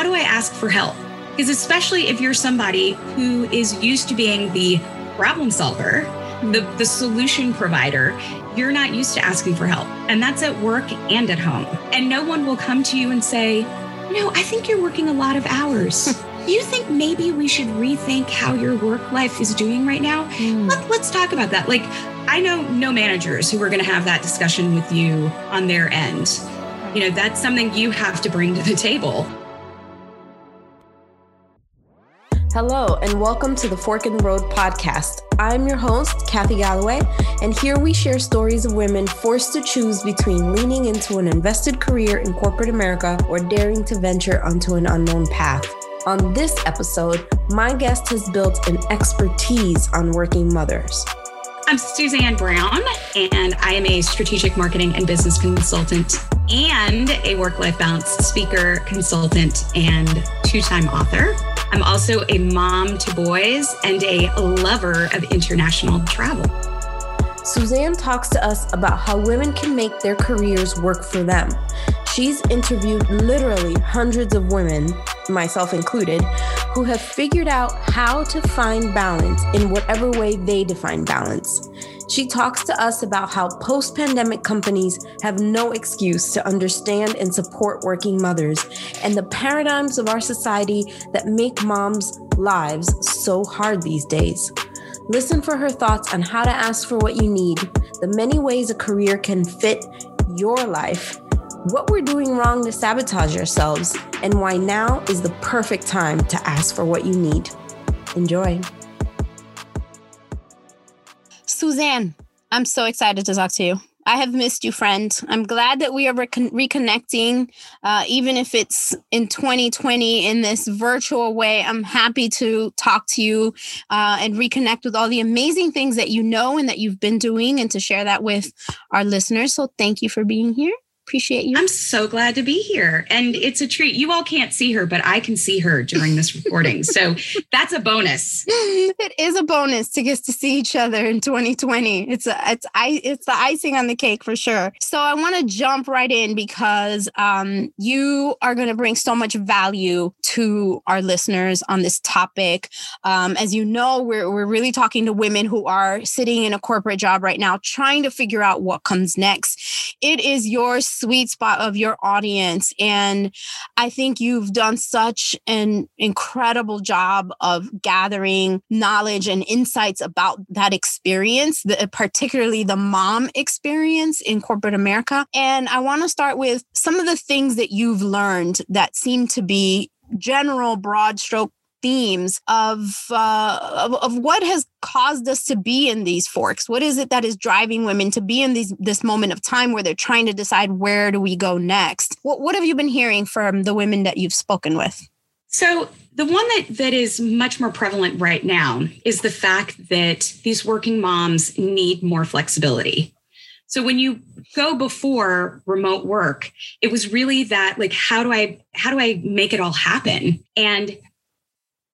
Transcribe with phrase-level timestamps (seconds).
[0.00, 0.96] how do I ask for help?
[1.32, 4.80] Because especially if you're somebody who is used to being the
[5.16, 6.04] problem solver,
[6.40, 8.18] the, the solution provider,
[8.56, 9.86] you're not used to asking for help.
[10.08, 11.66] And that's at work and at home.
[11.92, 15.10] And no one will come to you and say, you know, I think you're working
[15.10, 16.06] a lot of hours.
[16.46, 20.24] Do you think maybe we should rethink how your work life is doing right now?
[20.30, 20.70] Mm.
[20.70, 21.68] Let, let's talk about that.
[21.68, 21.82] Like,
[22.26, 25.92] I know no managers who are going to have that discussion with you on their
[25.92, 26.40] end.
[26.94, 29.26] You know, that's something you have to bring to the table.
[32.52, 35.22] Hello, and welcome to the Fork in the Road podcast.
[35.38, 37.00] I'm your host, Kathy Galloway,
[37.42, 41.80] and here we share stories of women forced to choose between leaning into an invested
[41.80, 45.64] career in corporate America or daring to venture onto an unknown path.
[46.06, 51.04] On this episode, my guest has built an expertise on working mothers.
[51.68, 52.80] I'm Suzanne Brown,
[53.14, 56.16] and I am a strategic marketing and business consultant
[56.50, 61.36] and a work life balance speaker, consultant, and two time author.
[61.72, 66.44] I'm also a mom to boys and a lover of international travel.
[67.44, 71.48] Suzanne talks to us about how women can make their careers work for them.
[72.12, 74.92] She's interviewed literally hundreds of women,
[75.28, 76.22] myself included,
[76.74, 81.69] who have figured out how to find balance in whatever way they define balance.
[82.10, 87.32] She talks to us about how post pandemic companies have no excuse to understand and
[87.32, 88.66] support working mothers
[89.04, 94.50] and the paradigms of our society that make moms' lives so hard these days.
[95.08, 97.58] Listen for her thoughts on how to ask for what you need,
[98.00, 99.84] the many ways a career can fit
[100.36, 101.20] your life,
[101.66, 106.36] what we're doing wrong to sabotage ourselves, and why now is the perfect time to
[106.48, 107.50] ask for what you need.
[108.16, 108.60] Enjoy.
[111.60, 112.14] Suzanne,
[112.50, 113.80] I'm so excited to talk to you.
[114.06, 115.14] I have missed you, friend.
[115.28, 117.50] I'm glad that we are recon- reconnecting,
[117.82, 121.62] uh, even if it's in 2020 in this virtual way.
[121.62, 123.52] I'm happy to talk to you
[123.90, 127.18] uh, and reconnect with all the amazing things that you know and that you've been
[127.18, 128.54] doing and to share that with
[128.90, 129.52] our listeners.
[129.52, 130.72] So, thank you for being here
[131.10, 131.58] appreciate you.
[131.58, 133.04] I'm so glad to be here.
[133.10, 133.96] And it's a treat.
[133.96, 136.84] You all can't see her, but I can see her during this recording.
[136.84, 137.16] so
[137.50, 138.44] that's a bonus.
[138.46, 142.08] It is a bonus to get to see each other in 2020.
[142.08, 144.72] It's a, it's I it's the icing on the cake for sure.
[144.80, 149.16] So I want to jump right in because um, you are going to bring so
[149.16, 152.68] much value to our listeners on this topic.
[153.02, 156.60] Um, as you know, we're we're really talking to women who are sitting in a
[156.60, 159.96] corporate job right now, trying to figure out what comes next.
[160.00, 162.72] It is your sweet spot of your audience.
[162.78, 163.34] And
[163.76, 170.74] I think you've done such an incredible job of gathering knowledge and insights about that
[170.74, 175.26] experience, the, particularly the mom experience in corporate America.
[175.34, 179.26] And I want to start with some of the things that you've learned that seem
[179.28, 181.52] to be general broad stroke
[181.82, 186.68] themes of, uh, of, of what has caused us to be in these forks.
[186.68, 189.72] What is it that is driving women to be in these this moment of time
[189.72, 192.18] where they're trying to decide where do we go next?
[192.22, 195.08] What what have you been hearing from the women that you've spoken with?
[195.48, 200.34] So the one that that is much more prevalent right now is the fact that
[200.44, 203.14] these working moms need more flexibility.
[203.66, 204.20] So when you
[204.56, 209.20] go before remote work, it was really that like how do I how do I
[209.24, 210.42] make it all happen?
[210.56, 210.96] And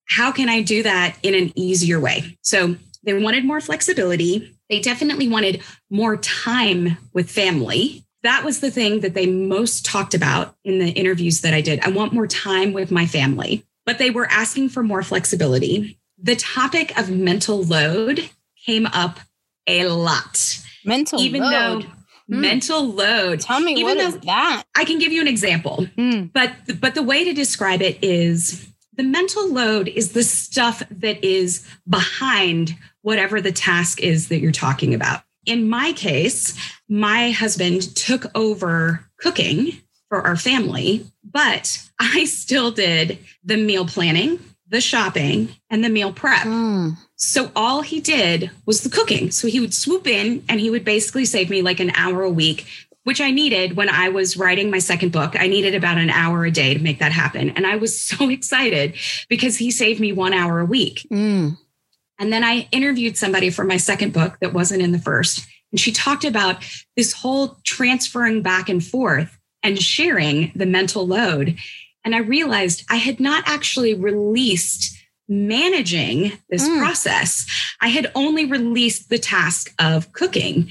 [0.06, 2.37] how can I do that in an easier way?
[2.43, 4.55] So they wanted more flexibility.
[4.71, 8.05] They definitely wanted more time with family.
[8.22, 11.81] That was the thing that they most talked about in the interviews that I did.
[11.81, 15.99] I want more time with my family, but they were asking for more flexibility.
[16.19, 18.28] The topic of mental load
[18.65, 19.21] came up
[19.66, 20.61] a lot.
[20.84, 21.83] Mental even load.
[21.83, 21.89] though
[22.31, 22.41] Mm.
[22.41, 23.41] mental load.
[23.41, 24.65] Tell me Even what is that?
[24.75, 26.33] I can give you an example, mm.
[26.33, 28.66] but but the way to describe it is
[28.97, 34.53] the mental load is the stuff that is behind whatever the task is that you're
[34.53, 35.23] talking about.
[35.45, 36.59] In my case,
[36.89, 39.73] my husband took over cooking
[40.09, 46.13] for our family, but I still did the meal planning, the shopping, and the meal
[46.13, 46.43] prep.
[46.43, 46.97] Mm.
[47.16, 49.31] So all he did was the cooking.
[49.31, 52.31] So he would swoop in and he would basically save me like an hour a
[52.31, 52.66] week
[53.07, 55.37] which I needed when I was writing my second book.
[55.39, 57.51] I needed about an hour a day to make that happen.
[57.51, 58.95] And I was so excited
[59.29, 61.07] because he saved me one hour a week.
[61.09, 61.57] Mm.
[62.19, 65.47] And then I interviewed somebody for my second book that wasn't in the first.
[65.71, 66.65] And she talked about
[66.97, 71.57] this whole transferring back and forth and sharing the mental load.
[72.05, 74.97] And I realized I had not actually released
[75.29, 76.79] managing this mm.
[76.79, 77.47] process.
[77.81, 80.71] I had only released the task of cooking,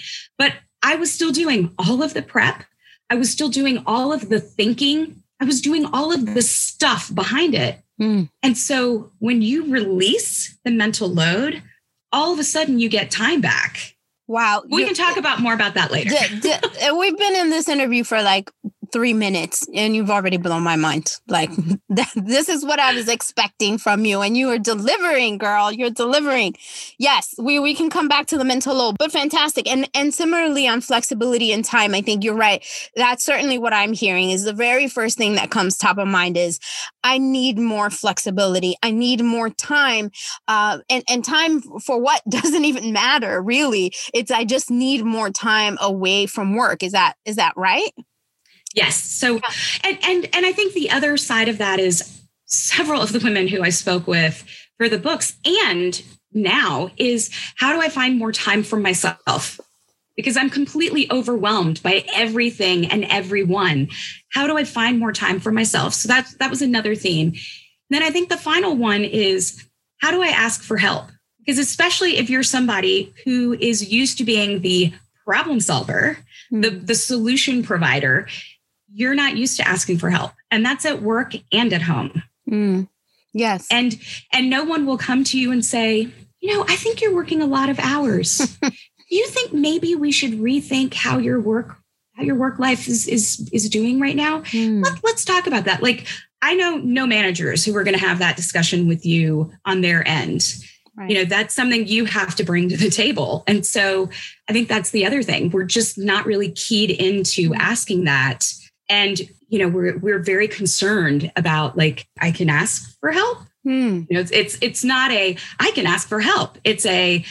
[0.86, 2.64] I was still doing all of the prep.
[3.10, 7.14] I was still doing all of the thinking I was doing all of the stuff
[7.14, 7.80] behind it.
[8.00, 8.30] Mm.
[8.42, 11.62] And so when you release the mental load,
[12.12, 13.96] all of a sudden you get time back.
[14.28, 14.64] Wow.
[14.68, 16.10] We can talk about more about that later.
[16.42, 18.50] D- d- we've been in this interview for like
[18.96, 21.18] three minutes and you've already blown my mind.
[21.28, 21.52] Like,
[21.90, 24.22] this is what I was expecting from you.
[24.22, 25.70] And you are delivering, girl.
[25.70, 26.56] You're delivering.
[26.98, 29.70] Yes, we, we can come back to the mental load, but fantastic.
[29.70, 32.66] And, and similarly on flexibility and time, I think you're right.
[32.96, 36.38] That's certainly what I'm hearing is the very first thing that comes top of mind
[36.38, 36.58] is
[37.04, 38.76] I need more flexibility.
[38.82, 40.10] I need more time.
[40.48, 43.94] Uh, and, and time for what doesn't even matter, really.
[44.14, 46.82] It's I just need more time away from work.
[46.82, 47.92] Is that is that right?
[48.76, 49.02] Yes.
[49.02, 49.40] So,
[49.84, 53.48] and and and I think the other side of that is several of the women
[53.48, 54.46] who I spoke with
[54.78, 56.02] for the books and
[56.34, 59.60] now is how do I find more time for myself?
[60.18, 63.90] Because I'm completely overwhelmed by everything and everyone.
[64.34, 65.94] How do I find more time for myself?
[65.94, 67.34] So that that was another theme.
[67.90, 69.66] then I think the final one is
[70.02, 71.06] how do I ask for help?
[71.40, 74.94] Because especially if you're somebody who is used to being the
[75.26, 76.18] problem solver,
[76.52, 76.86] the, hmm.
[76.86, 78.28] the solution provider,
[78.96, 82.88] you're not used to asking for help and that's at work and at home mm.
[83.34, 84.00] yes and
[84.32, 86.08] and no one will come to you and say
[86.40, 88.72] you know i think you're working a lot of hours do
[89.10, 91.76] you think maybe we should rethink how your work
[92.14, 94.84] how your work life is is is doing right now mm.
[94.84, 96.08] Let, let's talk about that like
[96.42, 100.08] i know no managers who are going to have that discussion with you on their
[100.08, 100.56] end
[100.98, 101.10] Right.
[101.10, 103.44] You know, that's something you have to bring to the table.
[103.48, 104.10] And so
[104.48, 105.50] I think that's the other thing.
[105.50, 107.56] We're just not really keyed into hmm.
[107.60, 108.50] asking that
[108.90, 113.40] and you know we're we're very concerned about like i can ask for help.
[113.64, 114.04] Hmm.
[114.10, 116.58] you know it's, it's it's not a i can ask for help.
[116.64, 117.26] It's a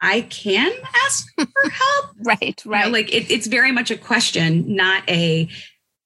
[0.00, 0.72] i can
[1.04, 2.10] ask for help?
[2.24, 5.48] Right right you know, like it, it's very much a question not a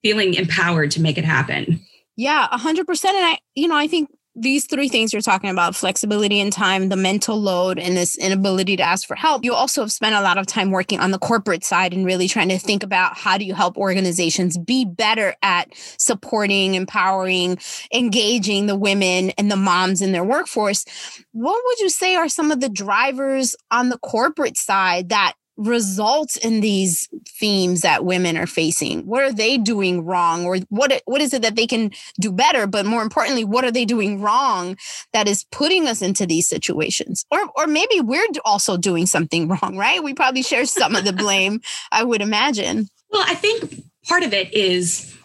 [0.01, 1.81] feeling empowered to make it happen.
[2.15, 6.39] Yeah 100% and i you know i think these three things you're talking about flexibility
[6.39, 9.45] in time, the mental load, and this inability to ask for help.
[9.45, 12.27] You also have spent a lot of time working on the corporate side and really
[12.27, 17.57] trying to think about how do you help organizations be better at supporting, empowering,
[17.93, 20.85] engaging the women and the moms in their workforce.
[21.31, 26.35] What would you say are some of the drivers on the corporate side that results
[26.37, 29.05] in these themes that women are facing?
[29.05, 30.45] What are they doing wrong?
[30.45, 32.67] Or what what is it that they can do better?
[32.67, 34.77] But more importantly what are they doing wrong
[35.13, 37.25] that is putting us into these situations?
[37.31, 40.03] Or or maybe we're also doing something wrong right?
[40.03, 41.61] We probably share some of the blame
[41.91, 42.89] i would imagine.
[43.09, 45.15] Well i think part of it is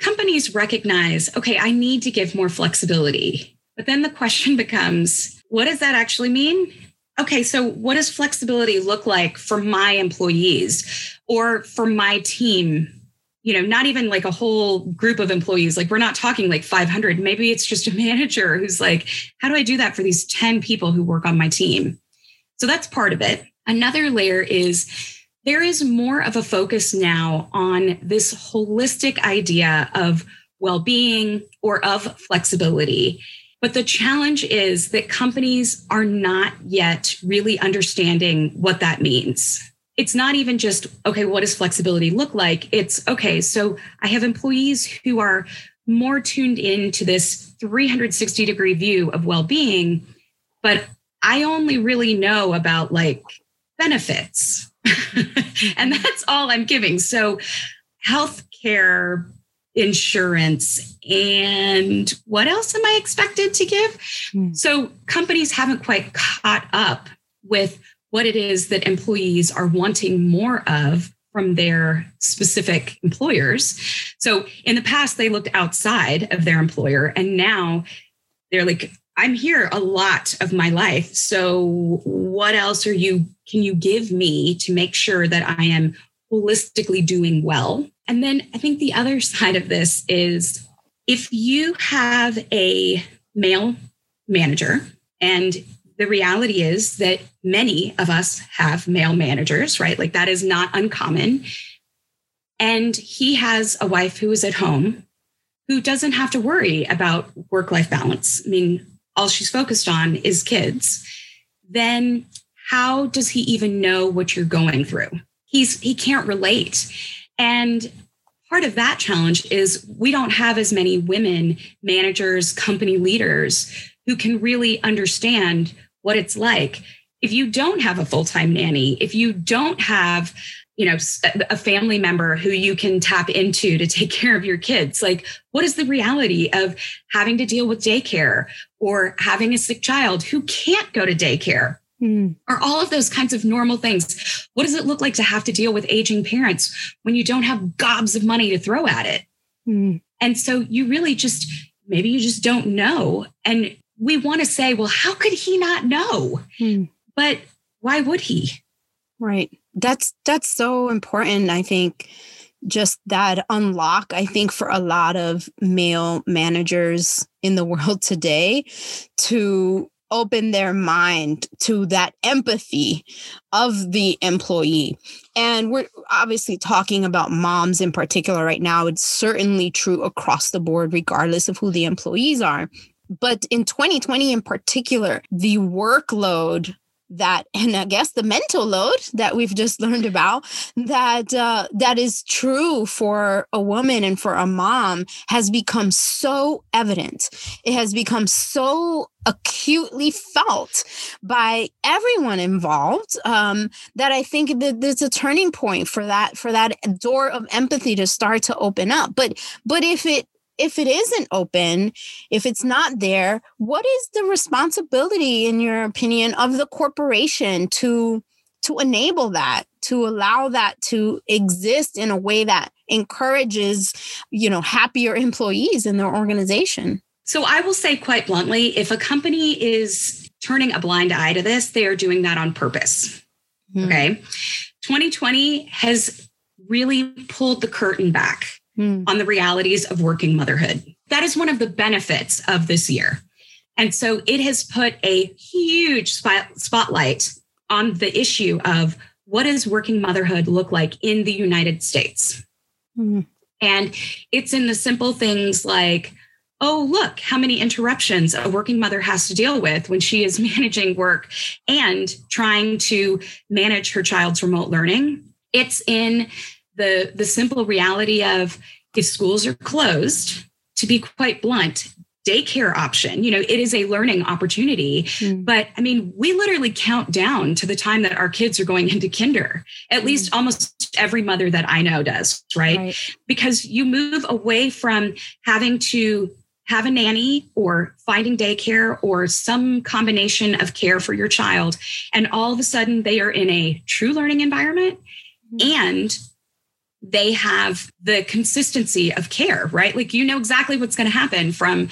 [0.00, 3.58] companies recognize okay i need to give more flexibility.
[3.76, 6.72] But then the question becomes what does that actually mean
[7.18, 12.88] okay, so what does flexibility look like for my employees or for my team?
[13.42, 15.76] You know, not even like a whole group of employees.
[15.76, 17.18] Like, we're not talking like 500.
[17.18, 19.06] Maybe it's just a manager who's like,
[19.40, 21.98] how do I do that for these 10 people who work on my team?
[22.56, 23.44] So that's part of it.
[23.66, 24.88] Another layer is
[25.44, 30.24] there is more of a focus now on this holistic idea of
[30.58, 33.22] well being or of flexibility.
[33.64, 39.58] But the challenge is that companies are not yet really understanding what that means.
[39.96, 42.68] It's not even just, okay, what does flexibility look like?
[42.72, 45.46] It's, okay, so I have employees who are
[45.86, 50.04] more tuned into this 360 degree view of well being,
[50.62, 50.84] but
[51.22, 53.22] I only really know about like
[53.78, 54.70] benefits.
[55.78, 56.98] and that's all I'm giving.
[56.98, 57.38] So,
[58.06, 59.32] healthcare
[59.74, 63.98] insurance and what else am I expected to give?
[64.34, 64.56] Mm.
[64.56, 67.08] So companies haven't quite caught up
[67.42, 73.78] with what it is that employees are wanting more of from their specific employers.
[74.18, 77.84] So in the past, they looked outside of their employer, and now
[78.52, 81.12] they're like, I'm here a lot of my life.
[81.14, 85.94] So what else are you can you give me to make sure that I am
[86.32, 87.88] holistically doing well?
[88.06, 90.66] And then I think the other side of this is
[91.06, 93.76] if you have a male
[94.26, 94.86] manager,
[95.20, 95.56] and
[95.98, 99.98] the reality is that many of us have male managers, right?
[99.98, 101.44] Like that is not uncommon.
[102.58, 105.04] And he has a wife who is at home
[105.68, 108.42] who doesn't have to worry about work life balance.
[108.44, 111.06] I mean, all she's focused on is kids.
[111.68, 112.26] Then
[112.68, 115.10] how does he even know what you're going through?
[115.44, 116.92] He's he can't relate.
[117.38, 117.90] And
[118.48, 124.16] part of that challenge is we don't have as many women managers, company leaders who
[124.16, 125.72] can really understand
[126.02, 126.82] what it's like.
[127.22, 130.34] If you don't have a full time nanny, if you don't have
[130.76, 130.96] you know
[131.50, 135.24] a family member who you can tap into to take care of your kids like
[135.52, 136.74] what is the reality of
[137.12, 138.46] having to deal with daycare
[138.80, 142.36] or having a sick child who can't go to daycare mm.
[142.48, 145.44] or all of those kinds of normal things what does it look like to have
[145.44, 149.06] to deal with aging parents when you don't have gobs of money to throw at
[149.06, 149.24] it
[149.68, 150.00] mm.
[150.20, 151.50] and so you really just
[151.86, 155.84] maybe you just don't know and we want to say well how could he not
[155.84, 156.88] know mm.
[157.16, 157.38] but
[157.80, 158.50] why would he
[159.18, 162.08] right that's that's so important i think
[162.66, 168.64] just that unlock i think for a lot of male managers in the world today
[169.16, 173.04] to open their mind to that empathy
[173.52, 174.96] of the employee.
[175.34, 178.86] And we're obviously talking about moms in particular right now.
[178.86, 182.70] It's certainly true across the board regardless of who the employees are.
[183.20, 186.76] But in 2020 in particular the workload
[187.18, 190.44] that and i guess the mental load that we've just learned about
[190.76, 196.64] that uh, that is true for a woman and for a mom has become so
[196.72, 197.30] evident.
[197.64, 200.84] It has become so acutely felt
[201.22, 206.52] by everyone involved um, that i think that there's a turning point for that for
[206.52, 209.14] that door of empathy to start to open up.
[209.14, 210.26] But but if it
[210.58, 211.92] if it isn't open,
[212.30, 218.22] if it's not there, what is the responsibility, in your opinion, of the corporation to
[218.62, 223.92] to enable that, to allow that to exist in a way that encourages,
[224.30, 227.02] you know, happier employees in their organization?
[227.24, 231.42] So I will say quite bluntly, if a company is turning a blind eye to
[231.42, 233.22] this, they are doing that on purpose.
[233.76, 233.86] Mm.
[233.86, 234.14] Okay.
[234.82, 236.28] 2020 has
[236.68, 238.46] really pulled the curtain back
[238.78, 239.04] mm.
[239.08, 240.94] on the realities of working motherhood.
[241.08, 243.20] That is one of the benefits of this year.
[243.76, 247.30] And so it has put a huge spot, spotlight
[247.70, 252.44] on the issue of what does working motherhood look like in the United States?
[252.98, 253.26] Mm.
[253.60, 253.96] And
[254.30, 256.12] it's in the simple things like,
[256.60, 260.38] oh, look, how many interruptions a working mother has to deal with when she is
[260.56, 261.30] managing work
[261.66, 265.24] and trying to manage her child's remote learning.
[265.52, 266.28] It's in
[266.76, 268.58] the the simple reality of
[268.96, 270.44] if schools are closed,
[270.76, 271.94] to be quite blunt,
[272.26, 275.44] daycare option you know it is a learning opportunity mm.
[275.44, 278.88] but i mean we literally count down to the time that our kids are going
[278.88, 280.06] into kinder at mm.
[280.06, 282.78] least almost every mother that i know does right?
[282.78, 285.14] right because you move away from
[285.44, 286.30] having to
[286.66, 291.76] have a nanny or finding daycare or some combination of care for your child
[292.14, 294.98] and all of a sudden they are in a true learning environment
[295.52, 295.62] mm.
[295.62, 296.18] and
[297.04, 299.94] they have the consistency of care, right?
[299.94, 301.88] Like you know exactly what's going to happen from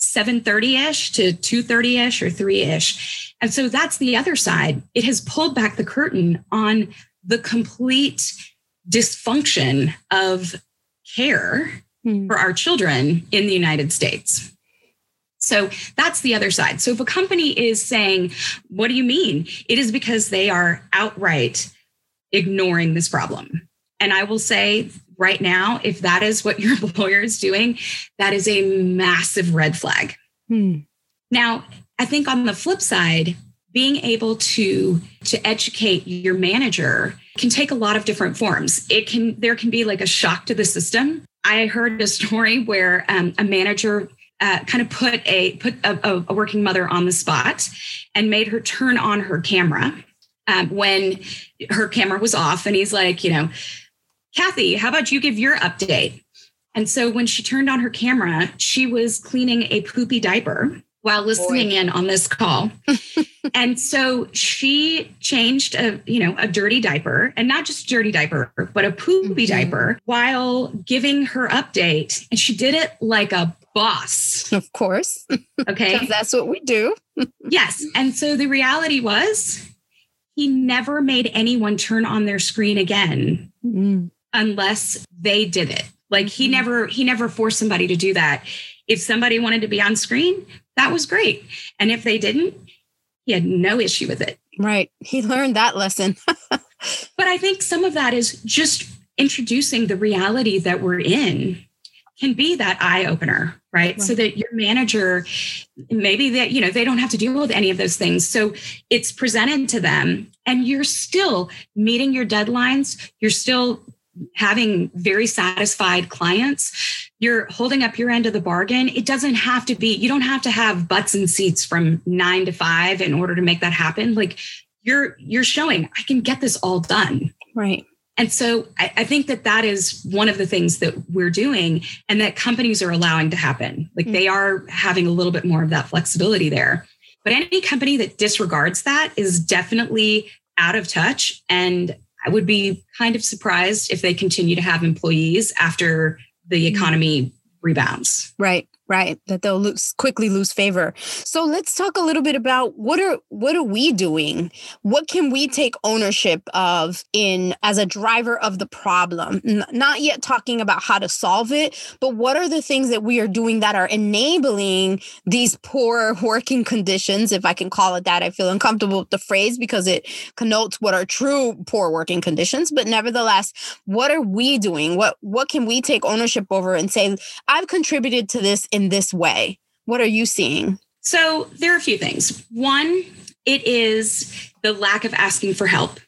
[0.00, 3.32] 7:30ish to 2:30ish or 3ish.
[3.40, 4.82] And so that's the other side.
[4.94, 6.92] It has pulled back the curtain on
[7.24, 8.32] the complete
[8.88, 10.54] dysfunction of
[11.16, 12.26] care hmm.
[12.26, 14.52] for our children in the United States.
[15.38, 16.80] So that's the other side.
[16.80, 18.32] So if a company is saying,
[18.68, 19.46] What do you mean?
[19.68, 21.70] It is because they are outright
[22.32, 23.67] ignoring this problem.
[24.00, 27.78] And I will say right now, if that is what your employer is doing,
[28.18, 30.14] that is a massive red flag.
[30.48, 30.80] Hmm.
[31.30, 31.64] Now,
[31.98, 33.36] I think on the flip side,
[33.72, 38.86] being able to to educate your manager can take a lot of different forms.
[38.90, 41.24] It can there can be like a shock to the system.
[41.44, 44.08] I heard a story where um, a manager
[44.40, 47.68] uh, kind of put a put a, a, working mother on the spot
[48.14, 49.92] and made her turn on her camera
[50.46, 51.20] um, when
[51.70, 53.50] her camera was off, and he's like, you know,
[54.38, 56.22] Kathy, how about you give your update?
[56.72, 61.22] And so when she turned on her camera, she was cleaning a poopy diaper while
[61.22, 61.74] listening Boy.
[61.74, 62.70] in on this call.
[63.54, 68.12] and so she changed a, you know, a dirty diaper and not just a dirty
[68.12, 69.52] diaper, but a poopy mm-hmm.
[69.52, 72.24] diaper while giving her update.
[72.30, 74.52] And she did it like a boss.
[74.52, 75.26] Of course.
[75.68, 76.06] Okay.
[76.06, 76.94] that's what we do.
[77.50, 77.84] yes.
[77.96, 79.68] And so the reality was
[80.36, 83.52] he never made anyone turn on their screen again.
[83.66, 85.84] Mm unless they did it.
[86.10, 86.52] Like he mm-hmm.
[86.52, 88.44] never he never forced somebody to do that.
[88.86, 91.44] If somebody wanted to be on screen, that was great.
[91.78, 92.54] And if they didn't,
[93.26, 94.38] he had no issue with it.
[94.58, 94.90] Right.
[95.00, 96.16] He learned that lesson.
[96.50, 96.62] but
[97.18, 101.64] I think some of that is just introducing the reality that we're in
[102.18, 103.96] can be that eye opener, right?
[103.96, 104.02] right?
[104.02, 105.24] So that your manager,
[105.90, 108.26] maybe that, you know, they don't have to deal with any of those things.
[108.26, 108.54] So
[108.90, 113.12] it's presented to them and you're still meeting your deadlines.
[113.20, 113.80] You're still
[114.34, 119.64] having very satisfied clients you're holding up your end of the bargain it doesn't have
[119.66, 123.14] to be you don't have to have butts and seats from 9 to 5 in
[123.14, 124.38] order to make that happen like
[124.82, 127.84] you're you're showing i can get this all done right
[128.18, 131.84] And so I, I, think that that is one of the things that we're doing
[132.08, 133.88] and that companies are allowing to happen.
[133.94, 134.12] Like mm-hmm.
[134.12, 136.84] they are having a little bit more of that flexibility there.
[137.22, 141.42] But any company that disregards that is definitely out of touch.
[141.48, 141.96] And
[142.28, 146.76] I would be kind of surprised if they continue to have employees after the mm-hmm.
[146.76, 147.32] economy
[147.62, 148.34] rebounds.
[148.38, 150.94] Right right that they'll lose quickly lose favor.
[150.98, 154.50] So let's talk a little bit about what are what are we doing?
[154.82, 159.40] What can we take ownership of in as a driver of the problem?
[159.46, 163.02] N- not yet talking about how to solve it but what are the things that
[163.02, 168.04] we are doing that are enabling these poor working conditions if i can call it
[168.04, 168.22] that?
[168.22, 172.70] I feel uncomfortable with the phrase because it connotes what are true poor working conditions
[172.70, 173.52] but nevertheless
[173.84, 174.96] what are we doing?
[174.96, 177.16] What what can we take ownership over and say
[177.46, 179.58] i've contributed to this in this way?
[179.84, 180.78] What are you seeing?
[181.00, 182.44] So there are a few things.
[182.50, 183.04] One,
[183.44, 185.98] it is the lack of asking for help.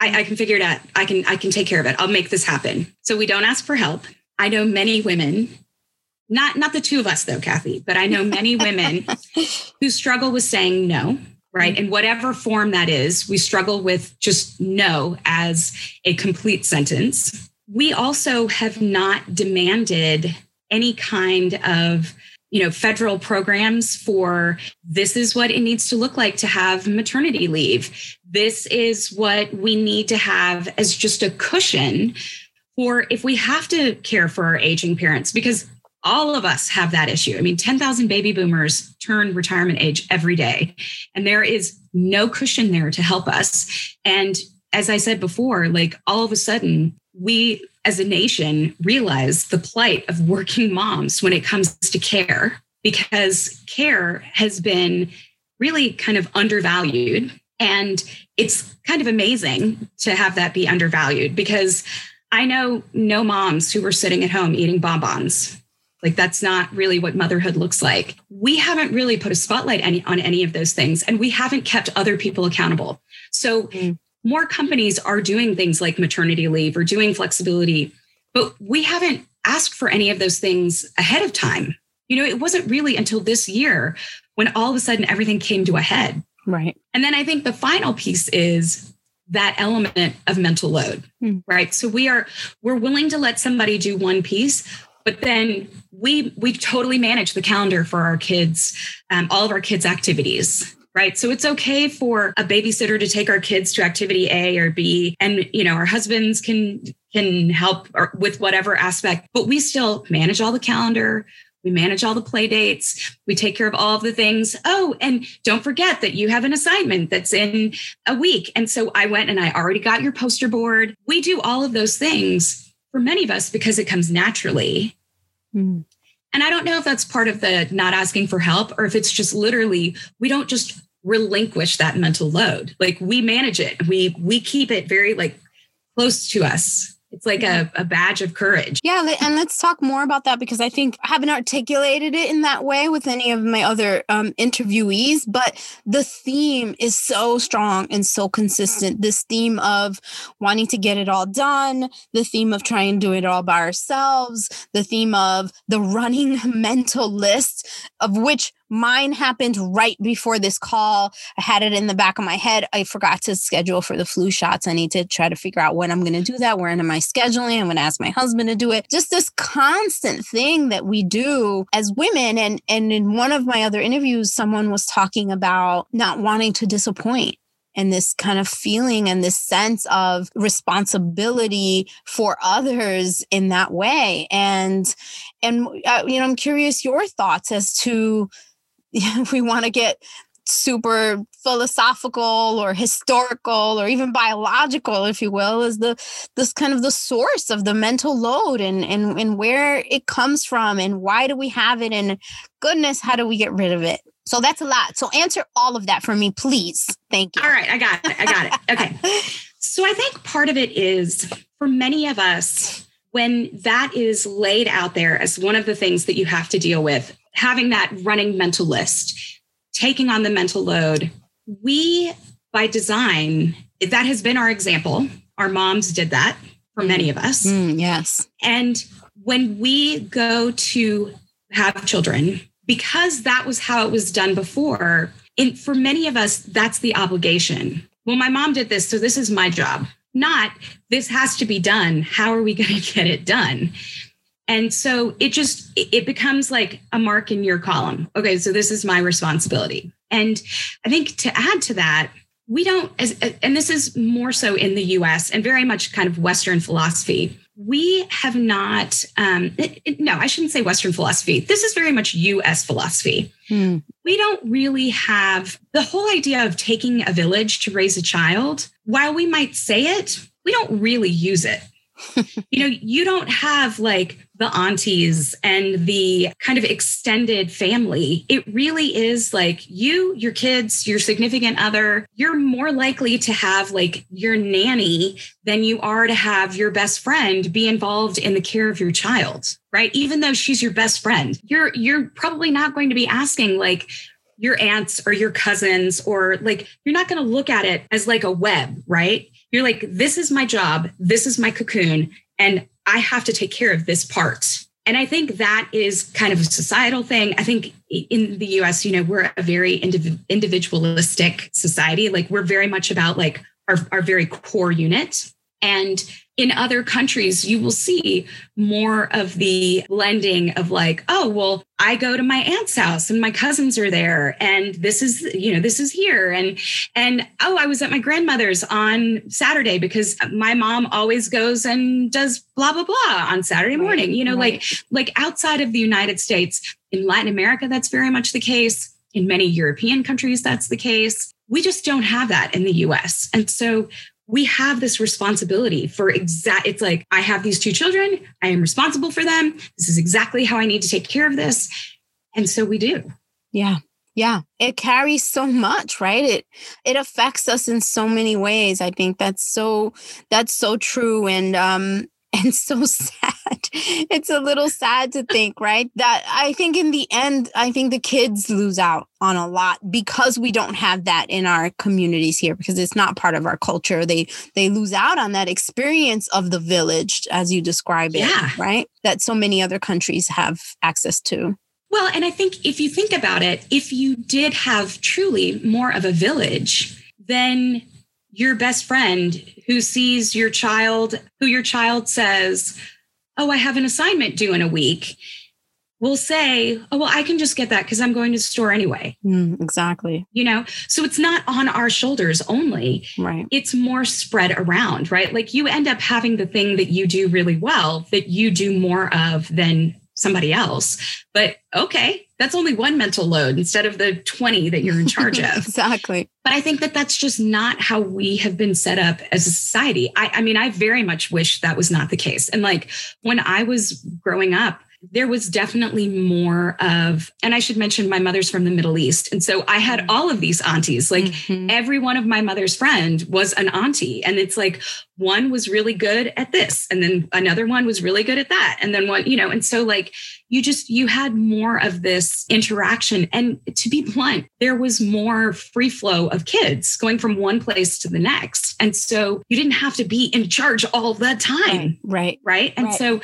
[0.00, 0.80] I, I, can figure it out.
[0.94, 1.96] I can I can take care of it.
[1.98, 2.92] I'll make this happen.
[3.02, 4.04] So we don't ask for help.
[4.38, 5.48] I know many women,
[6.28, 9.06] not not the two of us though, Kathy, but I know many women
[9.80, 11.18] who struggle with saying no,
[11.52, 11.74] right?
[11.74, 11.84] Mm-hmm.
[11.84, 15.72] In whatever form that is, we struggle with just no as
[16.04, 17.48] a complete sentence.
[17.72, 20.34] We also have not demanded
[20.70, 22.14] any kind of
[22.50, 26.86] you know federal programs for this is what it needs to look like to have
[26.86, 32.14] maternity leave this is what we need to have as just a cushion
[32.76, 35.66] for if we have to care for our aging parents because
[36.04, 37.36] all of us have that issue.
[37.36, 40.76] I mean, 10,000 baby boomers turn retirement age every day,
[41.14, 43.96] and there is no cushion there to help us.
[44.04, 44.36] And
[44.72, 49.58] as I said before, like all of a sudden, we as a nation realize the
[49.58, 55.10] plight of working moms when it comes to care because care has been
[55.58, 57.32] really kind of undervalued.
[57.60, 58.02] And
[58.36, 61.84] it's kind of amazing to have that be undervalued because
[62.32, 65.60] i know no moms who were sitting at home eating bonbons.
[66.02, 68.16] Like that's not really what motherhood looks like.
[68.28, 71.64] We haven't really put a spotlight any, on any of those things and we haven't
[71.64, 73.00] kept other people accountable.
[73.30, 77.92] So mm more companies are doing things like maternity leave or doing flexibility,
[78.32, 81.76] but we haven't asked for any of those things ahead of time.
[82.08, 83.96] You know, it wasn't really until this year
[84.34, 86.22] when all of a sudden everything came to a head.
[86.46, 86.76] Right.
[86.92, 88.92] And then I think the final piece is
[89.28, 91.42] that element of mental load, mm.
[91.46, 91.72] right?
[91.72, 92.26] So we are
[92.62, 94.66] we're willing to let somebody do one piece,
[95.04, 98.76] but then we we totally manage the calendar for our kids,
[99.08, 101.18] um, all of our kids' activities right?
[101.18, 105.16] So it's okay for a babysitter to take our kids to activity A or B,
[105.20, 110.40] and you know our husbands can can help with whatever aspect, but we still manage
[110.40, 111.26] all the calendar.
[111.62, 113.16] We manage all the play dates.
[113.26, 114.54] We take care of all of the things.
[114.66, 117.72] Oh, and don't forget that you have an assignment that's in
[118.06, 118.52] a week.
[118.54, 120.94] And so I went and I already got your poster board.
[121.06, 124.94] We do all of those things for many of us because it comes naturally.
[125.56, 125.86] Mm.
[126.34, 128.94] And I don't know if that's part of the not asking for help or if
[128.94, 132.74] it's just literally we don't just relinquish that mental load.
[132.80, 133.86] Like we manage it.
[133.86, 135.38] We we keep it very like
[135.96, 138.80] close to us it's like a, a badge of courage.
[138.82, 139.14] Yeah.
[139.20, 142.64] And let's talk more about that because I think I haven't articulated it in that
[142.64, 148.04] way with any of my other um, interviewees, but the theme is so strong and
[148.04, 149.00] so consistent.
[149.00, 150.00] This theme of
[150.40, 153.60] wanting to get it all done, the theme of trying to do it all by
[153.60, 157.68] ourselves, the theme of the running mental list,
[158.00, 161.14] of which mine happened right before this call.
[161.38, 162.66] I had it in the back of my head.
[162.72, 164.66] I forgot to schedule for the flu shots.
[164.66, 166.58] I need to try to figure out when I'm going to do that.
[166.58, 167.60] Where am I scheduling?
[167.60, 168.88] I'm going to ask my husband to do it.
[168.90, 172.36] Just this constant thing that we do as women.
[172.36, 176.66] And, and in one of my other interviews, someone was talking about not wanting to
[176.66, 177.36] disappoint
[177.76, 184.26] and this kind of feeling and this sense of responsibility for others in that way
[184.30, 184.94] and
[185.42, 188.28] and uh, you know i'm curious your thoughts as to
[189.32, 190.02] we want to get
[190.46, 195.96] super philosophical or historical or even biological if you will is the
[196.36, 200.44] this kind of the source of the mental load and and and where it comes
[200.44, 202.18] from and why do we have it and
[202.60, 204.00] goodness how do we get rid of it?
[204.26, 204.96] So that's a lot.
[204.96, 206.94] So answer all of that for me please.
[207.10, 207.42] Thank you.
[207.42, 208.72] All right i got it i got it.
[208.72, 209.20] Okay.
[209.66, 214.68] So i think part of it is for many of us when that is laid
[214.68, 217.92] out there as one of the things that you have to deal with having that
[218.02, 219.40] running mental list,
[219.72, 221.10] taking on the mental load.
[221.62, 222.12] We,
[222.52, 225.08] by design, that has been our example.
[225.36, 226.36] Our moms did that
[226.74, 227.46] for many of us.
[227.46, 228.26] Mm, yes.
[228.42, 228.84] And
[229.22, 231.14] when we go to
[231.50, 236.38] have children, because that was how it was done before, in, for many of us,
[236.38, 237.86] that's the obligation.
[238.06, 239.86] Well, my mom did this, so this is my job.
[240.14, 240.52] not
[240.90, 242.02] this has to be done.
[242.02, 243.72] How are we going to get it done?
[244.46, 248.08] And so it just it becomes like a mark in your column.
[248.14, 249.92] Okay, so this is my responsibility.
[250.10, 250.40] And
[250.84, 252.10] I think to add to that,
[252.46, 256.08] we don't as and this is more so in the US and very much kind
[256.08, 257.38] of western philosophy.
[257.56, 261.40] We have not um it, no, I shouldn't say western philosophy.
[261.40, 263.32] This is very much US philosophy.
[263.48, 263.78] Hmm.
[264.04, 268.68] We don't really have the whole idea of taking a village to raise a child.
[268.84, 271.62] While we might say it, we don't really use it.
[272.50, 278.26] you know, you don't have like the aunties and the kind of extended family.
[278.28, 283.70] It really is like you, your kids, your significant other, you're more likely to have
[283.70, 288.40] like your nanny than you are to have your best friend be involved in the
[288.40, 289.94] care of your child, right?
[289.94, 293.88] Even though she's your best friend, you're you're probably not going to be asking like
[294.36, 298.08] your aunts or your cousins or like you're not going to look at it as
[298.08, 299.28] like a web, right?
[299.52, 303.50] You're like this is my job, this is my cocoon and I have to take
[303.50, 304.64] care of this part.
[304.86, 307.34] And I think that is kind of a societal thing.
[307.38, 312.10] I think in the US, you know, we're a very indiv- individualistic society.
[312.10, 315.32] Like we're very much about like our, our very core unit.
[315.62, 316.04] And
[316.36, 321.94] in other countries, you will see more of the blending of like, oh, well, I
[321.94, 324.36] go to my aunt's house and my cousins are there.
[324.40, 326.32] And this is, you know, this is here.
[326.32, 326.58] And,
[326.96, 332.10] and oh, I was at my grandmother's on Saturday because my mom always goes and
[332.10, 334.12] does blah, blah, blah on Saturday morning.
[334.12, 334.54] You know, right.
[334.90, 338.94] like, like outside of the United States, in Latin America, that's very much the case.
[339.14, 341.32] In many European countries, that's the case.
[341.48, 343.28] We just don't have that in the US.
[343.34, 343.88] And so
[344.26, 348.60] we have this responsibility for exact it's like i have these two children i am
[348.60, 351.68] responsible for them this is exactly how i need to take care of this
[352.36, 353.12] and so we do.
[353.52, 353.76] Yeah
[354.16, 356.24] yeah it carries so much right?
[356.24, 356.46] It
[356.84, 358.80] it affects us in so many ways.
[358.80, 359.92] I think that's so
[360.30, 363.32] that's so true and um and so sad.
[363.72, 365.90] It's a little sad to think, right?
[365.96, 369.78] That I think in the end, I think the kids lose out on a lot
[369.90, 373.56] because we don't have that in our communities here because it's not part of our
[373.56, 374.04] culture.
[374.04, 378.50] They they lose out on that experience of the village as you describe it, yeah.
[378.58, 378.88] right?
[379.02, 381.56] That so many other countries have access to.
[381.90, 385.92] Well, and I think if you think about it, if you did have truly more
[385.92, 387.82] of a village, then
[388.34, 389.34] your best friend
[389.66, 392.78] who sees your child, who your child says,
[393.36, 395.16] Oh, I have an assignment due in a week,
[396.00, 398.72] will say, Oh, well, I can just get that because I'm going to the store
[398.72, 399.16] anyway.
[399.24, 400.26] Mm, exactly.
[400.32, 403.06] You know, so it's not on our shoulders only.
[403.18, 403.46] Right.
[403.50, 405.32] It's more spread around, right?
[405.32, 408.78] Like you end up having the thing that you do really well that you do
[408.78, 411.24] more of than somebody else.
[411.32, 415.38] But okay, that's only one mental load instead of the 20 that you're in charge
[415.40, 415.66] of.
[415.66, 416.28] exactly.
[416.44, 419.50] But I think that that's just not how we have been set up as a
[419.50, 420.12] society.
[420.14, 422.50] I, I mean, I very much wish that was not the case.
[422.50, 422.90] And like
[423.22, 424.80] when I was growing up,
[425.10, 429.32] there was definitely more of, and I should mention my mother's from the Middle East.
[429.32, 430.10] And so I had mm-hmm.
[430.10, 431.10] all of these aunties.
[431.10, 431.70] Like mm-hmm.
[431.70, 434.22] every one of my mother's friend was an auntie.
[434.22, 434.82] And it's like
[435.16, 438.78] one was really good at this, and then another one was really good at that.
[438.80, 440.12] And then one, you know, and so like
[440.54, 445.52] you just you had more of this interaction and to be blunt there was more
[445.52, 449.72] free flow of kids going from one place to the next and so you didn't
[449.72, 452.74] have to be in charge all the time right right, right?
[452.76, 452.94] and right.
[452.94, 453.20] so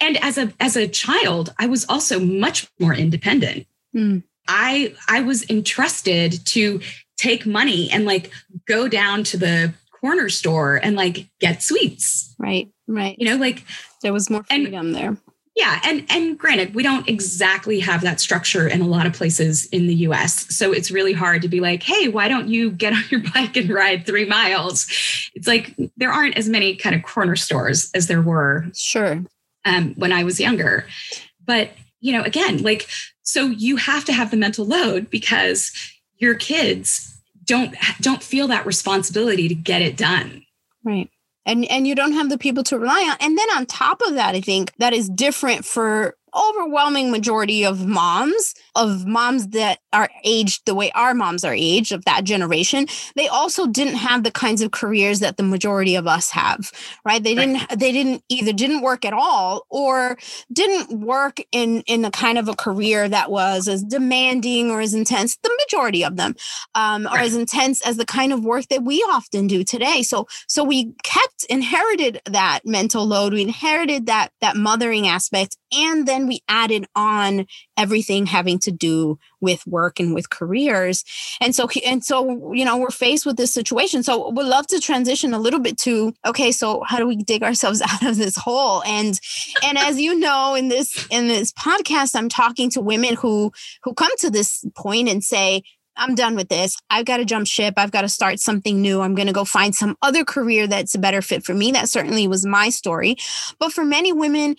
[0.00, 4.22] and as a as a child i was also much more independent mm.
[4.46, 6.80] i i was entrusted to
[7.16, 8.30] take money and like
[8.68, 13.64] go down to the corner store and like get sweets right right you know like
[14.02, 15.16] there was more freedom and, there
[15.58, 19.66] yeah, and and granted, we don't exactly have that structure in a lot of places
[19.66, 20.54] in the US.
[20.54, 23.56] So it's really hard to be like, "Hey, why don't you get on your bike
[23.56, 24.86] and ride 3 miles?"
[25.34, 28.66] It's like there aren't as many kind of corner stores as there were.
[28.72, 29.24] Sure.
[29.64, 30.86] Um, when I was younger.
[31.44, 32.86] But, you know, again, like
[33.22, 35.72] so you have to have the mental load because
[36.18, 37.07] your kids
[37.48, 40.44] don't don't feel that responsibility to get it done.
[40.84, 41.10] Right
[41.48, 44.14] and and you don't have the people to rely on and then on top of
[44.14, 50.08] that i think that is different for overwhelming majority of moms of moms that are
[50.24, 52.86] aged the way our moms are aged of that generation
[53.16, 56.70] they also didn't have the kinds of careers that the majority of us have
[57.04, 57.22] right?
[57.22, 60.18] They didn't they didn't either didn't work at all or
[60.52, 64.94] didn't work in in a kind of a career that was as demanding or as
[64.94, 66.34] intense the majority of them
[66.74, 67.14] um, right.
[67.14, 70.02] are as intense as the kind of work that we often do today.
[70.02, 76.06] So so we kept inherited that mental load we inherited that that mothering aspect and
[76.06, 81.04] then we added on everything having to do with work and with careers.
[81.40, 84.02] And so, and so, you know, we're faced with this situation.
[84.02, 87.42] So we'd love to transition a little bit to, okay, so how do we dig
[87.42, 88.82] ourselves out of this hole?
[88.84, 89.18] And,
[89.62, 93.52] and as you know, in this, in this podcast, I'm talking to women who,
[93.82, 95.62] who come to this point and say,
[95.98, 96.76] I'm done with this.
[96.90, 97.74] I've got to jump ship.
[97.76, 99.00] I've got to start something new.
[99.00, 101.72] I'm going to go find some other career that's a better fit for me.
[101.72, 103.16] That certainly was my story.
[103.58, 104.56] But for many women,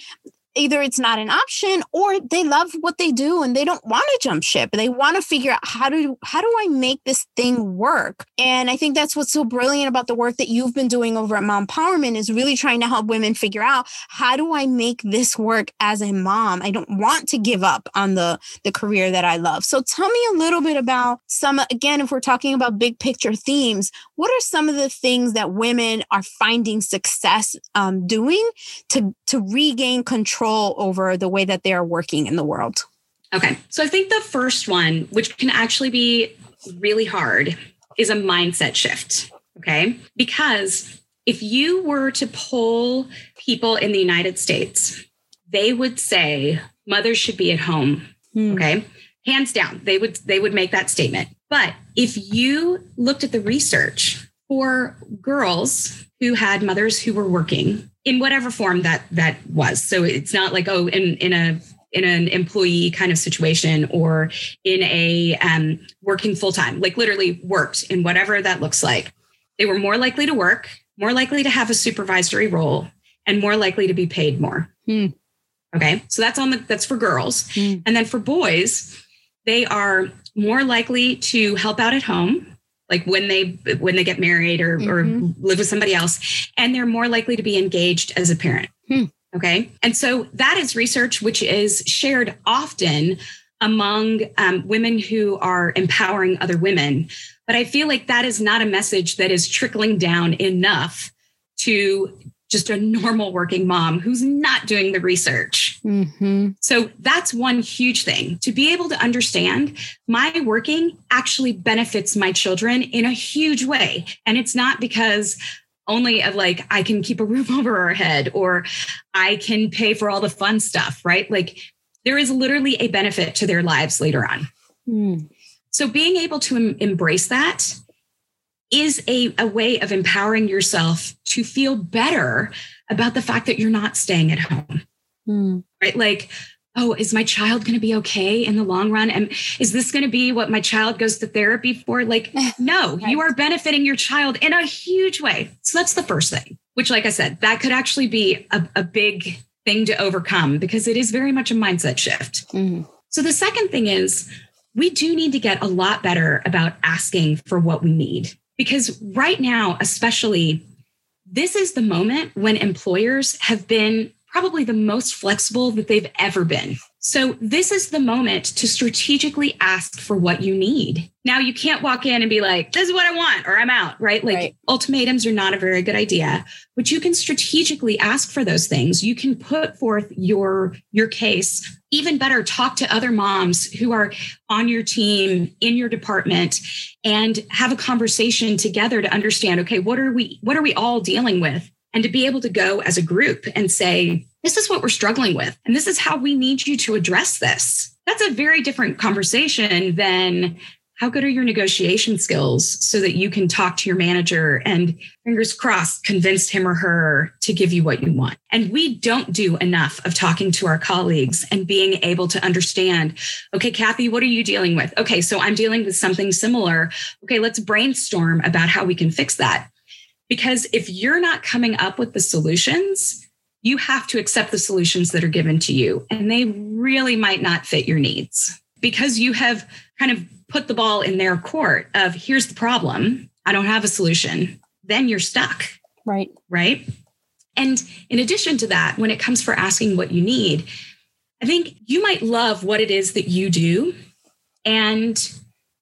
[0.56, 4.04] either it's not an option or they love what they do and they don't want
[4.04, 4.72] to jump ship.
[4.72, 8.26] They want to figure out how do how do i make this thing work?
[8.38, 11.36] And i think that's what's so brilliant about the work that you've been doing over
[11.36, 15.38] at Mompowerment is really trying to help women figure out how do i make this
[15.38, 16.62] work as a mom?
[16.62, 19.64] I don't want to give up on the the career that i love.
[19.64, 23.34] So tell me a little bit about some again if we're talking about big picture
[23.34, 28.50] themes what are some of the things that women are finding success um, doing
[28.90, 32.86] to to regain control control over the way that they are working in the world?
[33.34, 33.58] Okay.
[33.70, 36.36] So I think the first one, which can actually be
[36.78, 37.58] really hard,
[37.98, 39.32] is a mindset shift.
[39.58, 40.00] Okay.
[40.16, 43.08] Because if you were to poll
[43.38, 45.04] people in the United States,
[45.48, 48.08] they would say mothers should be at home.
[48.34, 48.54] Hmm.
[48.54, 48.86] Okay.
[49.26, 51.30] Hands down, they would they would make that statement.
[51.50, 57.92] But if you looked at the research for girls who had mothers who were working
[58.10, 59.84] in whatever form that that was.
[59.84, 61.60] So it's not like oh in in a
[61.92, 64.32] in an employee kind of situation or
[64.64, 69.14] in a um, working full time, like literally worked in whatever that looks like.
[69.58, 72.88] They were more likely to work, more likely to have a supervisory role,
[73.26, 74.70] and more likely to be paid more.
[74.86, 75.08] Hmm.
[75.76, 77.76] Okay, so that's on the that's for girls, hmm.
[77.86, 79.04] and then for boys,
[79.46, 82.58] they are more likely to help out at home
[82.90, 84.90] like when they when they get married or, mm-hmm.
[84.90, 85.04] or
[85.48, 89.06] live with somebody else and they're more likely to be engaged as a parent hmm.
[89.36, 93.18] okay and so that is research which is shared often
[93.62, 97.08] among um, women who are empowering other women
[97.48, 101.12] but i feel like that is not a message that is trickling down enough
[101.58, 102.18] to
[102.50, 105.80] just a normal working mom who's not doing the research.
[105.84, 106.52] Mm-hmm.
[106.60, 112.32] So that's one huge thing to be able to understand my working actually benefits my
[112.32, 114.06] children in a huge way.
[114.26, 115.38] And it's not because
[115.88, 118.66] only of like, I can keep a roof over our head or
[119.14, 121.30] I can pay for all the fun stuff, right?
[121.30, 121.60] Like
[122.04, 124.48] there is literally a benefit to their lives later on.
[124.88, 125.30] Mm.
[125.70, 127.76] So being able to em- embrace that
[128.72, 132.52] is a, a way of empowering yourself to feel better
[132.90, 134.82] about the fact that you're not staying at home.
[135.28, 135.64] Mm.
[135.82, 135.96] Right?
[135.96, 136.30] Like,
[136.76, 139.10] oh, is my child going to be okay in the long run?
[139.10, 142.04] And is this going to be what my child goes to therapy for?
[142.06, 143.08] Like, no, right.
[143.10, 145.52] you are benefiting your child in a huge way.
[145.62, 148.84] So that's the first thing, which, like I said, that could actually be a, a
[148.84, 152.48] big thing to overcome because it is very much a mindset shift.
[152.54, 152.88] Mm.
[153.10, 154.32] So the second thing is,
[154.76, 158.32] we do need to get a lot better about asking for what we need.
[158.60, 160.66] Because right now, especially,
[161.26, 166.46] this is the moment when employers have been probably the most flexible that they've ever
[166.46, 166.78] been.
[167.00, 171.12] So, this is the moment to strategically ask for what you need.
[171.26, 173.70] Now, you can't walk in and be like, this is what I want, or I'm
[173.70, 174.24] out, right?
[174.24, 174.56] Like, right.
[174.68, 176.46] ultimatums are not a very good idea,
[176.78, 179.04] but you can strategically ask for those things.
[179.04, 181.78] You can put forth your, your case.
[181.92, 184.14] Even better, talk to other moms who are
[184.50, 186.62] on your team, in your department,
[187.04, 191.02] and have a conversation together to understand, okay, what are we, what are we all
[191.02, 191.70] dealing with?
[191.94, 194.90] and to be able to go as a group and say, this is what we're
[194.90, 197.96] struggling with, and this is how we need you to address this.
[198.06, 200.60] That's a very different conversation than
[201.00, 205.00] how good are your negotiation skills so that you can talk to your manager and
[205.24, 208.38] fingers crossed convince him or her to give you what you want.
[208.52, 213.18] And we don't do enough of talking to our colleagues and being able to understand
[213.54, 214.94] okay kathy what are you dealing with?
[214.98, 216.92] Okay so i'm dealing with something similar.
[217.24, 219.70] Okay let's brainstorm about how we can fix that.
[220.28, 223.26] Because if you're not coming up with the solutions,
[223.62, 227.42] you have to accept the solutions that are given to you, and they really might
[227.42, 231.90] not fit your needs because you have kind of put the ball in their court
[231.94, 234.60] of here's the problem, I don't have a solution.
[234.84, 235.66] Then you're stuck.
[236.06, 236.32] Right.
[236.50, 236.88] Right.
[237.56, 240.68] And in addition to that, when it comes for asking what you need,
[241.42, 243.96] I think you might love what it is that you do
[244.66, 245.32] and